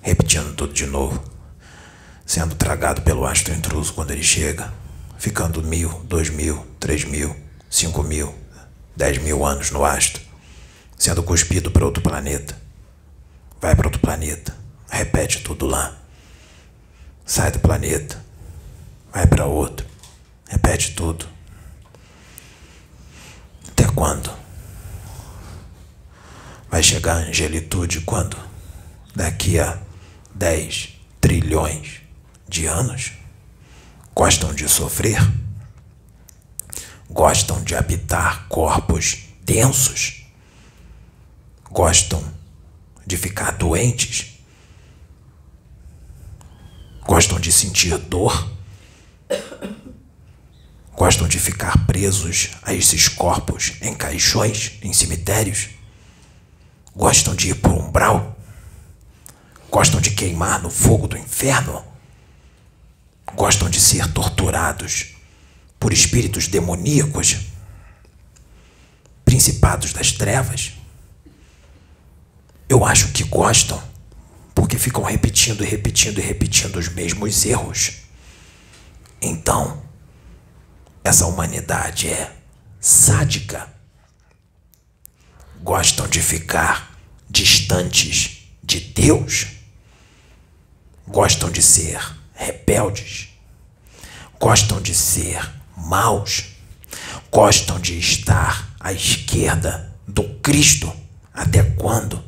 repetindo 0.04 0.54
tudo 0.54 0.74
de 0.74 0.86
novo, 0.86 1.24
sendo 2.26 2.54
tragado 2.54 3.02
pelo 3.02 3.26
astro 3.26 3.54
intruso 3.54 3.94
quando 3.94 4.12
ele 4.12 4.22
chega, 4.22 4.72
ficando 5.18 5.64
mil, 5.64 5.90
dois 6.04 6.30
mil, 6.30 6.68
três 6.80 7.06
mil, 7.06 7.36
cinco 7.70 8.04
mil, 8.04 8.36
dez 8.96 9.18
mil 9.18 9.46
anos 9.46 9.72
no 9.72 9.86
astro, 9.86 10.22
sendo 10.98 11.24
cuspido 11.24 11.72
para 11.72 11.86
outro 11.86 12.04
planeta. 12.04 12.60
Vai 13.62 13.76
para 13.76 13.88
outro 13.88 14.02
planeta, 14.02 14.56
repete 14.90 15.42
tudo 15.42 15.66
lá. 15.66 15.98
Sai 17.26 17.52
do 17.52 17.60
planeta, 17.60 18.24
vai 19.14 19.26
para 19.26 19.46
outro, 19.46 19.86
repete 20.48 20.94
tudo. 20.94 21.26
Até 23.70 23.86
quando? 23.86 24.39
Vai 26.70 26.84
chegar 26.84 27.16
a 27.16 27.28
angelitude 27.28 28.02
quando? 28.02 28.38
Daqui 29.16 29.60
a 29.60 29.82
10 30.36 31.00
trilhões 31.20 32.02
de 32.48 32.68
anos? 32.68 33.14
Gostam 34.14 34.54
de 34.54 34.70
sofrer? 34.70 35.20
Gostam 37.10 37.64
de 37.64 37.76
habitar 37.76 38.48
corpos 38.48 39.30
densos? 39.44 40.26
Gostam 41.72 42.24
de 43.06 43.18
ficar 43.18 43.52
doentes? 43.54 44.40
Gostam 47.02 47.40
de 47.40 47.52
sentir 47.52 47.98
dor? 47.98 48.48
Gostam 50.94 51.28
de 51.28 51.40
ficar 51.40 51.88
presos 51.88 52.52
a 52.62 52.76
esses 52.76 53.08
corpos 53.08 53.74
em 53.82 53.96
caixões, 53.96 54.74
em 54.84 54.94
cemitérios? 54.94 55.79
Gostam 57.00 57.34
de 57.34 57.52
ir 57.52 57.56
por 57.56 57.72
umbral? 57.72 58.38
Gostam 59.72 60.02
de 60.02 60.12
queimar 60.12 60.62
no 60.62 60.70
fogo 60.70 61.08
do 61.08 61.18
inferno? 61.18 61.82
Gostam 63.34 63.70
de 63.70 63.80
ser 63.80 64.12
torturados 64.12 65.16
por 65.80 65.94
espíritos 65.94 66.50
demoníacos? 66.50 67.38
Principados 69.24 69.94
das 69.94 70.12
trevas? 70.12 70.74
Eu 72.68 72.84
acho 72.84 73.14
que 73.14 73.24
gostam 73.24 73.82
porque 74.54 74.78
ficam 74.78 75.02
repetindo 75.02 75.64
e 75.64 75.68
repetindo 75.68 76.18
e 76.18 76.22
repetindo 76.22 76.76
os 76.76 76.90
mesmos 76.90 77.46
erros. 77.46 77.94
Então, 79.22 79.82
essa 81.02 81.26
humanidade 81.26 82.10
é 82.10 82.36
sádica. 82.78 83.70
Gostam 85.62 86.06
de 86.06 86.22
ficar 86.22 86.89
distantes 87.30 88.48
de 88.64 88.80
Deus. 88.80 89.48
Gostam 91.08 91.52
de 91.52 91.62
ser 91.62 92.02
rebeldes. 92.34 93.30
Gostam 94.40 94.82
de 94.82 94.96
ser 94.96 95.50
maus. 95.78 96.46
Gostam 97.32 97.80
de 97.80 97.98
estar 98.00 98.74
à 98.80 98.92
esquerda 98.92 99.96
do 100.08 100.24
Cristo. 100.40 100.92
Até 101.34 101.64
quando 101.64 102.24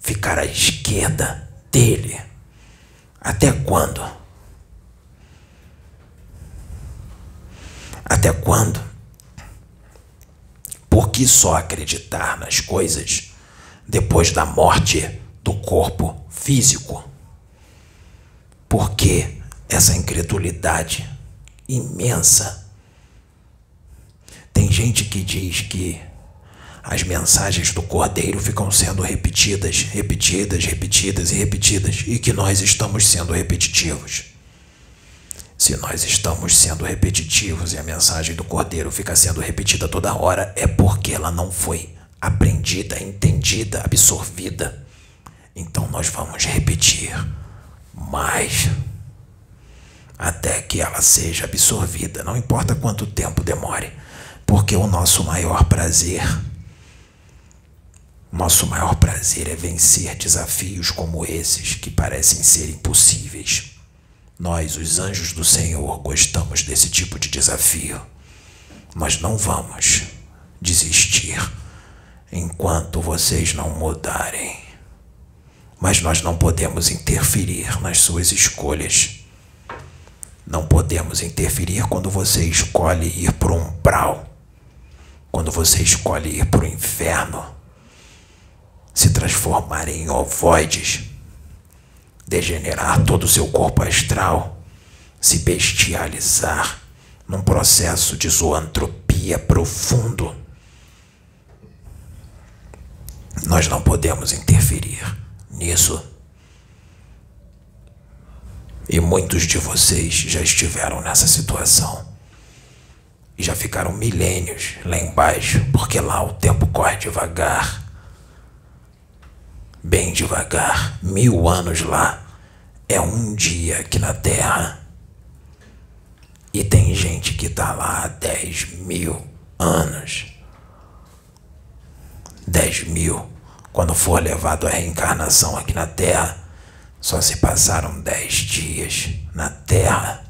ficar 0.00 0.38
à 0.38 0.44
esquerda 0.44 1.48
dele? 1.70 2.20
Até 3.20 3.52
quando? 3.52 4.02
Até 8.04 8.32
quando? 8.32 8.82
Por 10.88 11.10
que 11.10 11.26
só 11.26 11.56
acreditar 11.56 12.38
nas 12.38 12.60
coisas 12.60 13.29
depois 13.90 14.30
da 14.30 14.46
morte 14.46 15.20
do 15.42 15.52
corpo 15.54 16.24
físico? 16.30 17.04
Por 18.68 18.92
que 18.92 19.42
essa 19.68 19.96
incredulidade 19.96 21.08
imensa? 21.68 22.68
Tem 24.52 24.70
gente 24.70 25.04
que 25.06 25.22
diz 25.22 25.62
que 25.62 26.00
as 26.84 27.02
mensagens 27.02 27.72
do 27.72 27.82
Cordeiro 27.82 28.38
ficam 28.40 28.70
sendo 28.70 29.02
repetidas, 29.02 29.82
repetidas, 29.82 30.64
repetidas 30.64 31.32
e 31.32 31.34
repetidas, 31.34 32.04
e 32.06 32.18
que 32.18 32.32
nós 32.32 32.60
estamos 32.60 33.06
sendo 33.06 33.32
repetitivos. 33.32 34.26
Se 35.58 35.76
nós 35.76 36.04
estamos 36.04 36.56
sendo 36.56 36.84
repetitivos 36.84 37.72
e 37.72 37.78
a 37.78 37.82
mensagem 37.82 38.34
do 38.34 38.44
Cordeiro 38.44 38.90
fica 38.90 39.14
sendo 39.14 39.40
repetida 39.40 39.88
toda 39.88 40.14
hora, 40.14 40.54
é 40.56 40.66
porque 40.66 41.12
ela 41.12 41.30
não 41.30 41.50
foi 41.50 41.90
aprendida, 42.20 43.02
entendida, 43.02 43.82
absorvida. 43.84 44.86
Então 45.54 45.88
nós 45.88 46.08
vamos 46.08 46.44
repetir 46.44 47.12
mais 47.94 48.68
até 50.18 50.60
que 50.60 50.80
ela 50.80 51.00
seja 51.00 51.46
absorvida, 51.46 52.22
não 52.22 52.36
importa 52.36 52.74
quanto 52.74 53.06
tempo 53.06 53.42
demore, 53.42 53.90
porque 54.44 54.76
o 54.76 54.86
nosso 54.86 55.24
maior 55.24 55.64
prazer 55.64 56.22
nosso 58.32 58.64
maior 58.68 58.94
prazer 58.94 59.48
é 59.48 59.56
vencer 59.56 60.14
desafios 60.14 60.92
como 60.92 61.26
esses 61.26 61.74
que 61.74 61.90
parecem 61.90 62.44
ser 62.44 62.70
impossíveis. 62.70 63.72
Nós, 64.38 64.76
os 64.76 65.00
anjos 65.00 65.32
do 65.32 65.44
Senhor, 65.44 65.98
gostamos 65.98 66.62
desse 66.62 66.88
tipo 66.88 67.18
de 67.18 67.28
desafio. 67.28 68.00
Nós 68.94 69.20
não 69.20 69.36
vamos 69.36 70.04
desistir 70.62 71.36
enquanto 72.32 73.00
vocês 73.00 73.54
não 73.54 73.70
mudarem. 73.70 74.58
Mas 75.78 76.00
nós 76.00 76.22
não 76.22 76.36
podemos 76.36 76.90
interferir 76.90 77.80
nas 77.80 77.98
suas 77.98 78.32
escolhas. 78.32 79.20
Não 80.46 80.66
podemos 80.66 81.22
interferir 81.22 81.86
quando 81.88 82.10
você 82.10 82.44
escolhe 82.44 83.06
ir 83.06 83.32
para 83.32 83.52
um 83.52 83.68
umbral, 83.68 84.26
quando 85.30 85.50
você 85.50 85.82
escolhe 85.82 86.40
ir 86.40 86.46
para 86.46 86.64
o 86.64 86.66
inferno 86.66 87.60
se 89.00 89.10
transformar 89.10 89.88
em 89.88 90.10
ovoides, 90.10 91.04
degenerar 92.26 93.02
todo 93.04 93.24
o 93.24 93.28
seu 93.28 93.48
corpo 93.48 93.82
astral, 93.82 94.62
se 95.20 95.38
bestializar 95.38 96.80
num 97.26 97.40
processo 97.40 98.16
de 98.16 98.28
zoantropia 98.28 99.38
profundo. 99.38 100.34
Nós 103.46 103.68
não 103.68 103.80
podemos 103.80 104.32
interferir 104.32 105.02
nisso. 105.50 106.02
E 108.88 109.00
muitos 109.00 109.42
de 109.42 109.58
vocês 109.58 110.12
já 110.14 110.40
estiveram 110.40 111.00
nessa 111.00 111.26
situação. 111.26 112.08
E 113.38 113.42
já 113.42 113.54
ficaram 113.54 113.92
milênios 113.92 114.74
lá 114.84 114.98
embaixo, 114.98 115.64
porque 115.72 116.00
lá 116.00 116.22
o 116.22 116.34
tempo 116.34 116.66
corre 116.66 116.96
devagar 116.96 117.90
bem 119.82 120.12
devagar, 120.12 120.98
mil 121.02 121.48
anos 121.48 121.80
lá 121.82 122.22
é 122.88 123.00
um 123.00 123.34
dia 123.34 123.80
aqui 123.80 123.98
na 123.98 124.12
Terra. 124.12 124.80
E 126.52 126.64
tem 126.64 126.94
gente 126.94 127.34
que 127.34 127.48
tá 127.48 127.72
lá 127.72 128.04
há 128.04 128.08
dez 128.08 128.66
mil 128.78 129.24
anos. 129.58 130.26
Dez 132.50 132.82
mil. 132.82 133.30
Quando 133.72 133.94
for 133.94 134.20
levado 134.20 134.66
à 134.66 134.70
reencarnação 134.70 135.56
aqui 135.56 135.72
na 135.72 135.86
Terra, 135.86 136.36
só 137.00 137.20
se 137.20 137.36
passaram 137.36 138.00
dez 138.00 138.32
dias 138.34 139.10
na 139.32 139.48
Terra. 139.48 140.24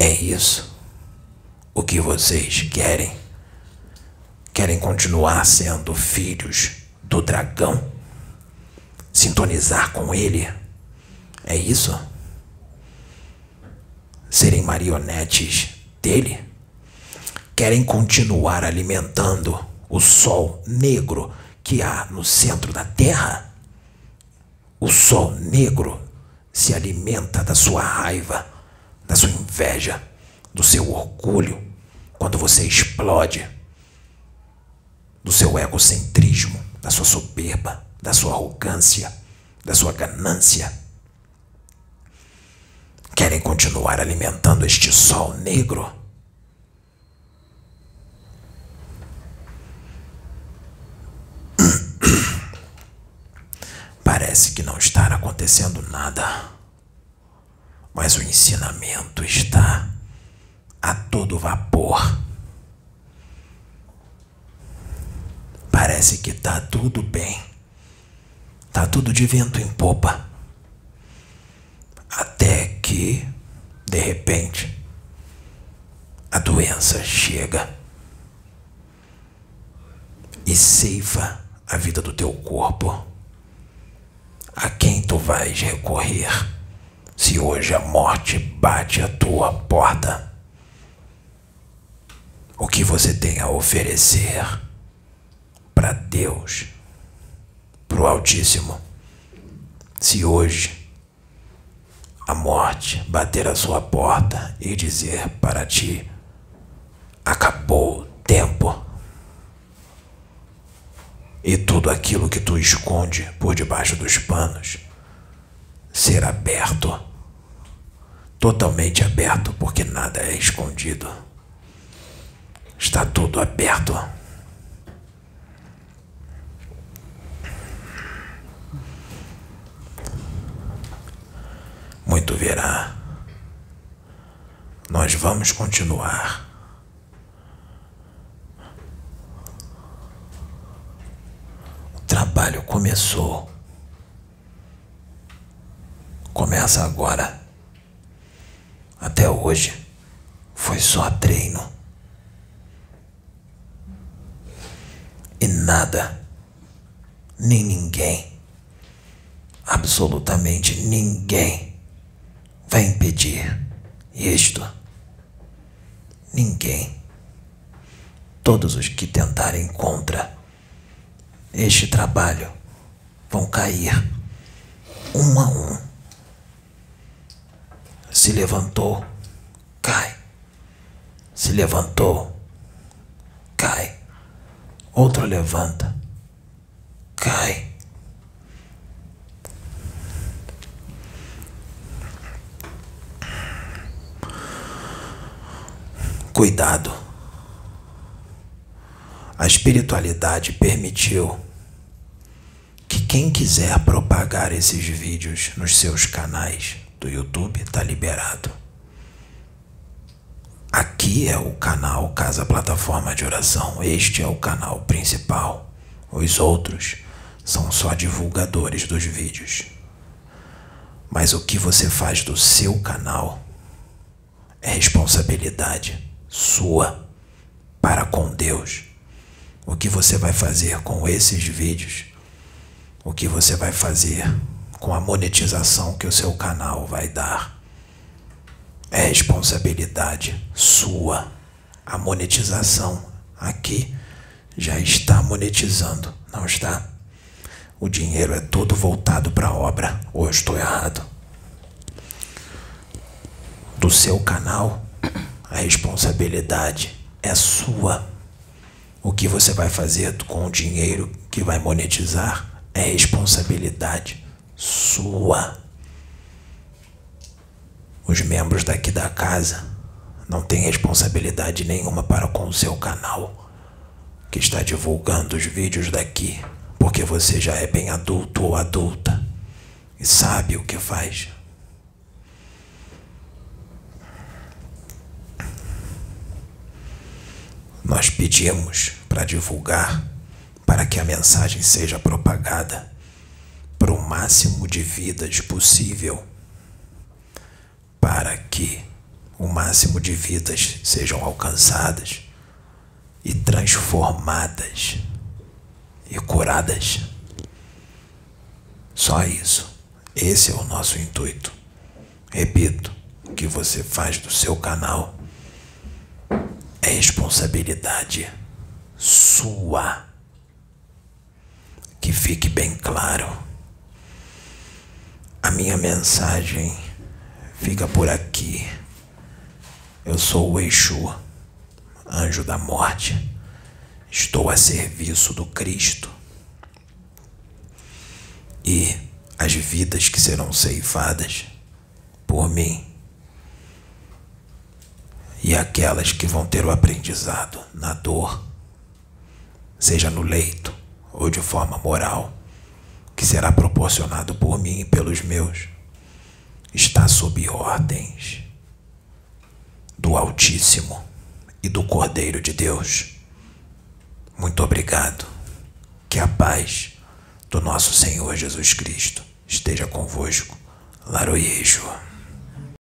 É 0.00 0.10
isso 0.10 0.76
o 1.72 1.84
que 1.84 2.00
vocês 2.00 2.62
querem 2.62 3.16
querem 4.52 4.80
continuar 4.80 5.46
sendo 5.46 5.94
filhos 5.94 6.72
do 7.04 7.22
dragão? 7.22 7.92
Sintonizar 9.12 9.92
com 9.92 10.12
ele? 10.12 10.52
É 11.44 11.54
isso? 11.54 11.96
Serem 14.28 14.62
marionetes 14.62 15.74
dele? 16.02 16.51
Querem 17.62 17.84
continuar 17.84 18.64
alimentando 18.64 19.56
o 19.88 20.00
sol 20.00 20.60
negro 20.66 21.32
que 21.62 21.80
há 21.80 22.08
no 22.10 22.24
centro 22.24 22.72
da 22.72 22.84
terra? 22.84 23.54
O 24.80 24.88
sol 24.88 25.30
negro 25.36 26.02
se 26.52 26.74
alimenta 26.74 27.44
da 27.44 27.54
sua 27.54 27.80
raiva, 27.80 28.44
da 29.06 29.14
sua 29.14 29.28
inveja, 29.28 30.02
do 30.52 30.60
seu 30.64 30.90
orgulho 30.90 31.62
quando 32.14 32.36
você 32.36 32.66
explode 32.66 33.48
do 35.22 35.30
seu 35.30 35.56
egocentrismo, 35.56 36.60
da 36.80 36.90
sua 36.90 37.04
soberba, 37.04 37.86
da 38.02 38.12
sua 38.12 38.32
arrogância, 38.32 39.14
da 39.64 39.72
sua 39.72 39.92
ganância. 39.92 40.80
Querem 43.14 43.38
continuar 43.38 44.00
alimentando 44.00 44.66
este 44.66 44.90
sol 44.90 45.34
negro? 45.34 46.01
Que 54.54 54.62
não 54.62 54.76
está 54.76 55.06
acontecendo 55.06 55.80
nada, 55.90 56.50
mas 57.94 58.16
o 58.16 58.22
ensinamento 58.22 59.24
está 59.24 59.88
a 60.80 60.94
todo 60.94 61.38
vapor. 61.38 62.18
Parece 65.70 66.18
que 66.18 66.34
tá 66.34 66.60
tudo 66.60 67.02
bem. 67.02 67.42
Tá 68.70 68.86
tudo 68.86 69.10
de 69.10 69.26
vento 69.26 69.58
em 69.58 69.68
popa. 69.68 70.28
Até 72.10 72.68
que, 72.82 73.26
de 73.86 74.00
repente, 74.00 74.78
a 76.30 76.38
doença 76.38 77.02
chega 77.02 77.74
e 80.44 80.54
ceifa 80.54 81.40
a 81.66 81.78
vida 81.78 82.02
do 82.02 82.12
teu 82.12 82.32
corpo. 82.34 83.11
Tu 85.12 85.18
vais 85.18 85.52
recorrer 85.60 86.30
se 87.14 87.38
hoje 87.38 87.74
a 87.74 87.80
morte 87.80 88.38
bate 88.38 89.02
a 89.02 89.08
tua 89.08 89.52
porta? 89.52 90.32
O 92.56 92.66
que 92.66 92.82
você 92.82 93.12
tem 93.12 93.38
a 93.38 93.46
oferecer? 93.46 94.42
para 95.74 95.92
Deus, 95.92 96.64
para 97.86 98.00
o 98.00 98.06
Altíssimo. 98.06 98.80
Se 100.00 100.24
hoje 100.24 100.90
a 102.26 102.34
morte 102.34 103.04
bater 103.06 103.46
a 103.46 103.54
sua 103.54 103.82
porta 103.82 104.56
e 104.58 104.74
dizer 104.74 105.28
para 105.42 105.66
ti: 105.66 106.10
acabou 107.22 108.00
o 108.00 108.04
tempo, 108.24 108.82
e 111.44 111.58
tudo 111.58 111.90
aquilo 111.90 112.30
que 112.30 112.40
tu 112.40 112.56
esconde 112.56 113.30
por 113.38 113.54
debaixo 113.54 113.94
dos 113.94 114.16
panos 114.16 114.78
ser 115.92 116.24
aberto, 116.24 116.98
totalmente 118.38 119.04
aberto, 119.04 119.52
porque 119.54 119.84
nada 119.84 120.20
é 120.20 120.34
escondido, 120.36 121.08
está 122.78 123.04
tudo 123.04 123.40
aberto. 123.40 123.94
muito 132.12 132.36
verá. 132.36 132.94
Nós 134.90 135.14
vamos 135.14 135.50
continuar. 135.52 136.46
O 141.94 142.00
trabalho 142.06 142.62
começou. 142.64 143.51
Começa 146.42 146.82
agora. 146.82 147.40
Até 149.00 149.30
hoje 149.30 149.86
foi 150.56 150.80
só 150.80 151.08
treino. 151.08 151.72
E 155.40 155.46
nada, 155.46 156.20
nem 157.38 157.62
ninguém, 157.62 158.40
absolutamente 159.64 160.80
ninguém 160.80 161.80
vai 162.66 162.86
impedir 162.86 163.64
isto? 164.12 164.68
Ninguém. 166.34 167.00
Todos 168.42 168.74
os 168.74 168.88
que 168.88 169.06
tentarem 169.06 169.68
contra 169.68 170.36
este 171.54 171.86
trabalho 171.86 172.52
vão 173.30 173.46
cair 173.48 173.94
um 175.14 175.38
a 175.38 175.46
um. 175.46 175.91
Se 178.32 178.38
levantou, 178.38 179.04
cai. 179.82 180.16
Se 181.34 181.52
levantou, 181.52 182.34
cai. 183.58 183.94
Outro 184.94 185.26
levanta, 185.26 185.94
cai. 187.14 187.74
Cuidado. 196.32 196.90
A 199.36 199.46
espiritualidade 199.46 200.52
permitiu 200.54 201.38
que 202.88 203.00
quem 203.00 203.30
quiser 203.30 203.78
propagar 203.80 204.54
esses 204.54 204.82
vídeos 204.86 205.50
nos 205.58 205.76
seus 205.76 206.06
canais 206.06 206.81
do 207.02 207.10
YouTube 207.10 207.60
está 207.60 207.82
liberado. 207.82 208.48
Aqui 210.70 211.28
é 211.28 211.36
o 211.36 211.52
canal 211.54 212.10
Casa 212.10 212.46
Plataforma 212.46 213.12
de 213.12 213.24
Oração. 213.24 213.82
Este 213.82 214.22
é 214.22 214.26
o 214.26 214.36
canal 214.36 214.82
principal. 214.82 215.68
Os 216.12 216.38
outros 216.38 216.98
são 217.44 217.72
só 217.72 217.92
divulgadores 217.92 218.86
dos 218.86 219.04
vídeos. 219.04 219.64
Mas 221.10 221.32
o 221.32 221.40
que 221.44 221.58
você 221.58 221.90
faz 221.90 222.22
do 222.22 222.36
seu 222.36 222.78
canal 222.80 223.44
é 224.62 224.70
responsabilidade 224.70 226.08
sua 226.28 227.08
para 227.80 228.04
com 228.04 228.32
Deus. 228.32 228.84
O 229.66 229.74
que 229.74 229.88
você 229.88 230.16
vai 230.16 230.32
fazer 230.32 230.80
com 230.82 231.08
esses 231.08 231.42
vídeos? 231.42 232.04
O 233.04 233.12
que 233.12 233.26
você 233.26 233.56
vai 233.56 233.72
fazer 233.72 234.24
com 234.82 234.92
a 234.92 235.00
monetização 235.00 235.96
que 235.96 236.08
o 236.08 236.12
seu 236.12 236.32
canal 236.34 236.88
vai 236.88 237.06
dar? 237.06 237.56
É 238.90 239.06
responsabilidade 239.06 240.34
sua. 240.52 241.30
A 241.86 241.96
monetização 241.96 243.00
aqui 243.38 243.94
já 244.58 244.80
está 244.80 245.22
monetizando, 245.22 246.12
não 246.32 246.44
está? 246.44 246.88
O 247.78 247.88
dinheiro 247.88 248.34
é 248.34 248.40
todo 248.40 248.74
voltado 248.74 249.30
para 249.30 249.46
a 249.46 249.54
obra, 249.54 250.00
ou 250.12 250.24
eu 250.24 250.30
estou 250.30 250.58
errado? 250.58 251.00
Do 253.78 253.88
seu 253.88 254.18
canal 254.18 254.84
a 255.48 255.58
responsabilidade 255.58 256.98
é 257.22 257.36
sua. 257.36 258.04
O 259.00 259.12
que 259.12 259.28
você 259.28 259.52
vai 259.52 259.68
fazer 259.68 260.20
com 260.24 260.46
o 260.46 260.50
dinheiro 260.50 261.12
que 261.30 261.44
vai 261.44 261.60
monetizar 261.60 262.62
é 262.74 262.82
responsabilidade 262.82 264.21
sua. 264.62 265.58
Os 268.06 268.20
membros 268.20 268.62
daqui 268.62 268.92
da 268.92 269.08
casa 269.08 269.64
não 270.28 270.40
têm 270.40 270.62
responsabilidade 270.62 271.64
nenhuma 271.64 272.04
para 272.04 272.28
com 272.28 272.46
o 272.46 272.52
seu 272.52 272.76
canal 272.76 273.50
que 274.30 274.38
está 274.38 274.62
divulgando 274.62 275.36
os 275.36 275.44
vídeos 275.44 275.90
daqui, 275.90 276.40
porque 276.78 277.02
você 277.02 277.40
já 277.40 277.54
é 277.56 277.66
bem 277.66 277.90
adulto 277.90 278.44
ou 278.44 278.54
adulta 278.54 279.26
e 279.98 280.06
sabe 280.06 280.56
o 280.56 280.64
que 280.64 280.78
faz. 280.78 281.28
Nós 287.84 288.08
pedimos 288.08 288.92
para 289.08 289.24
divulgar, 289.24 290.04
para 290.64 290.86
que 290.86 291.00
a 291.00 291.04
mensagem 291.04 291.60
seja 291.62 291.98
propagada 291.98 292.91
para 293.82 293.92
o 293.92 294.00
máximo 294.00 294.68
de 294.68 294.80
vidas 294.80 295.40
possível, 295.40 296.24
para 298.00 298.38
que 298.38 298.80
o 299.36 299.48
máximo 299.48 300.00
de 300.00 300.12
vidas 300.12 300.78
sejam 300.84 301.20
alcançadas 301.24 302.20
e 303.24 303.34
transformadas 303.34 304.98
e 306.08 306.14
curadas. 306.14 307.00
Só 308.94 309.24
isso. 309.24 309.76
Esse 310.14 310.52
é 310.52 310.54
o 310.54 310.62
nosso 310.62 310.96
intuito. 311.00 311.52
Repito, 312.30 312.94
o 313.24 313.34
que 313.34 313.48
você 313.48 313.82
faz 313.82 314.16
do 314.16 314.30
seu 314.30 314.54
canal 314.54 315.18
é 316.80 316.88
responsabilidade 316.90 318.30
sua. 318.96 320.06
Que 322.00 322.12
fique 322.12 322.48
bem 322.48 322.76
claro. 322.76 323.50
A 325.42 325.50
minha 325.50 325.76
mensagem 325.76 326.76
fica 327.60 327.86
por 327.88 328.08
aqui. 328.08 328.66
Eu 330.04 330.18
sou 330.18 330.52
o 330.52 330.60
Exu, 330.60 331.14
anjo 332.06 332.44
da 332.44 332.56
morte. 332.56 333.30
Estou 334.10 334.50
a 334.50 334.56
serviço 334.56 335.34
do 335.34 335.46
Cristo. 335.46 336.10
e 338.64 338.96
as 339.38 339.52
vidas 339.52 340.08
que 340.08 340.20
serão 340.20 340.52
ceifadas 340.52 341.46
por 342.26 342.48
mim 342.48 342.86
e 345.42 345.56
aquelas 345.56 346.12
que 346.12 346.26
vão 346.26 346.46
ter 346.46 346.64
o 346.64 346.70
aprendizado 346.70 347.58
na 347.74 347.92
dor, 347.94 348.40
seja 349.76 350.08
no 350.08 350.22
leito 350.22 350.72
ou 351.12 351.28
de 351.28 351.40
forma 351.40 351.78
moral, 351.78 352.32
que 353.14 353.26
será 353.26 353.52
proporcionado 353.52 354.34
por 354.34 354.58
mim 354.58 354.80
e 354.80 354.84
pelos 354.84 355.22
meus, 355.22 355.68
está 356.74 357.06
sob 357.08 357.48
ordens 357.48 358.42
do 359.98 360.16
Altíssimo 360.16 361.02
e 361.62 361.68
do 361.68 361.84
Cordeiro 361.84 362.40
de 362.40 362.52
Deus. 362.52 363.16
Muito 364.36 364.62
obrigado. 364.62 365.26
Que 366.08 366.18
a 366.18 366.28
paz 366.28 366.92
do 367.48 367.60
nosso 367.60 367.94
Senhor 367.94 368.34
Jesus 368.36 368.74
Cristo 368.74 369.22
esteja 369.46 369.86
convosco. 369.86 370.58
Laroyejo. 371.06 371.82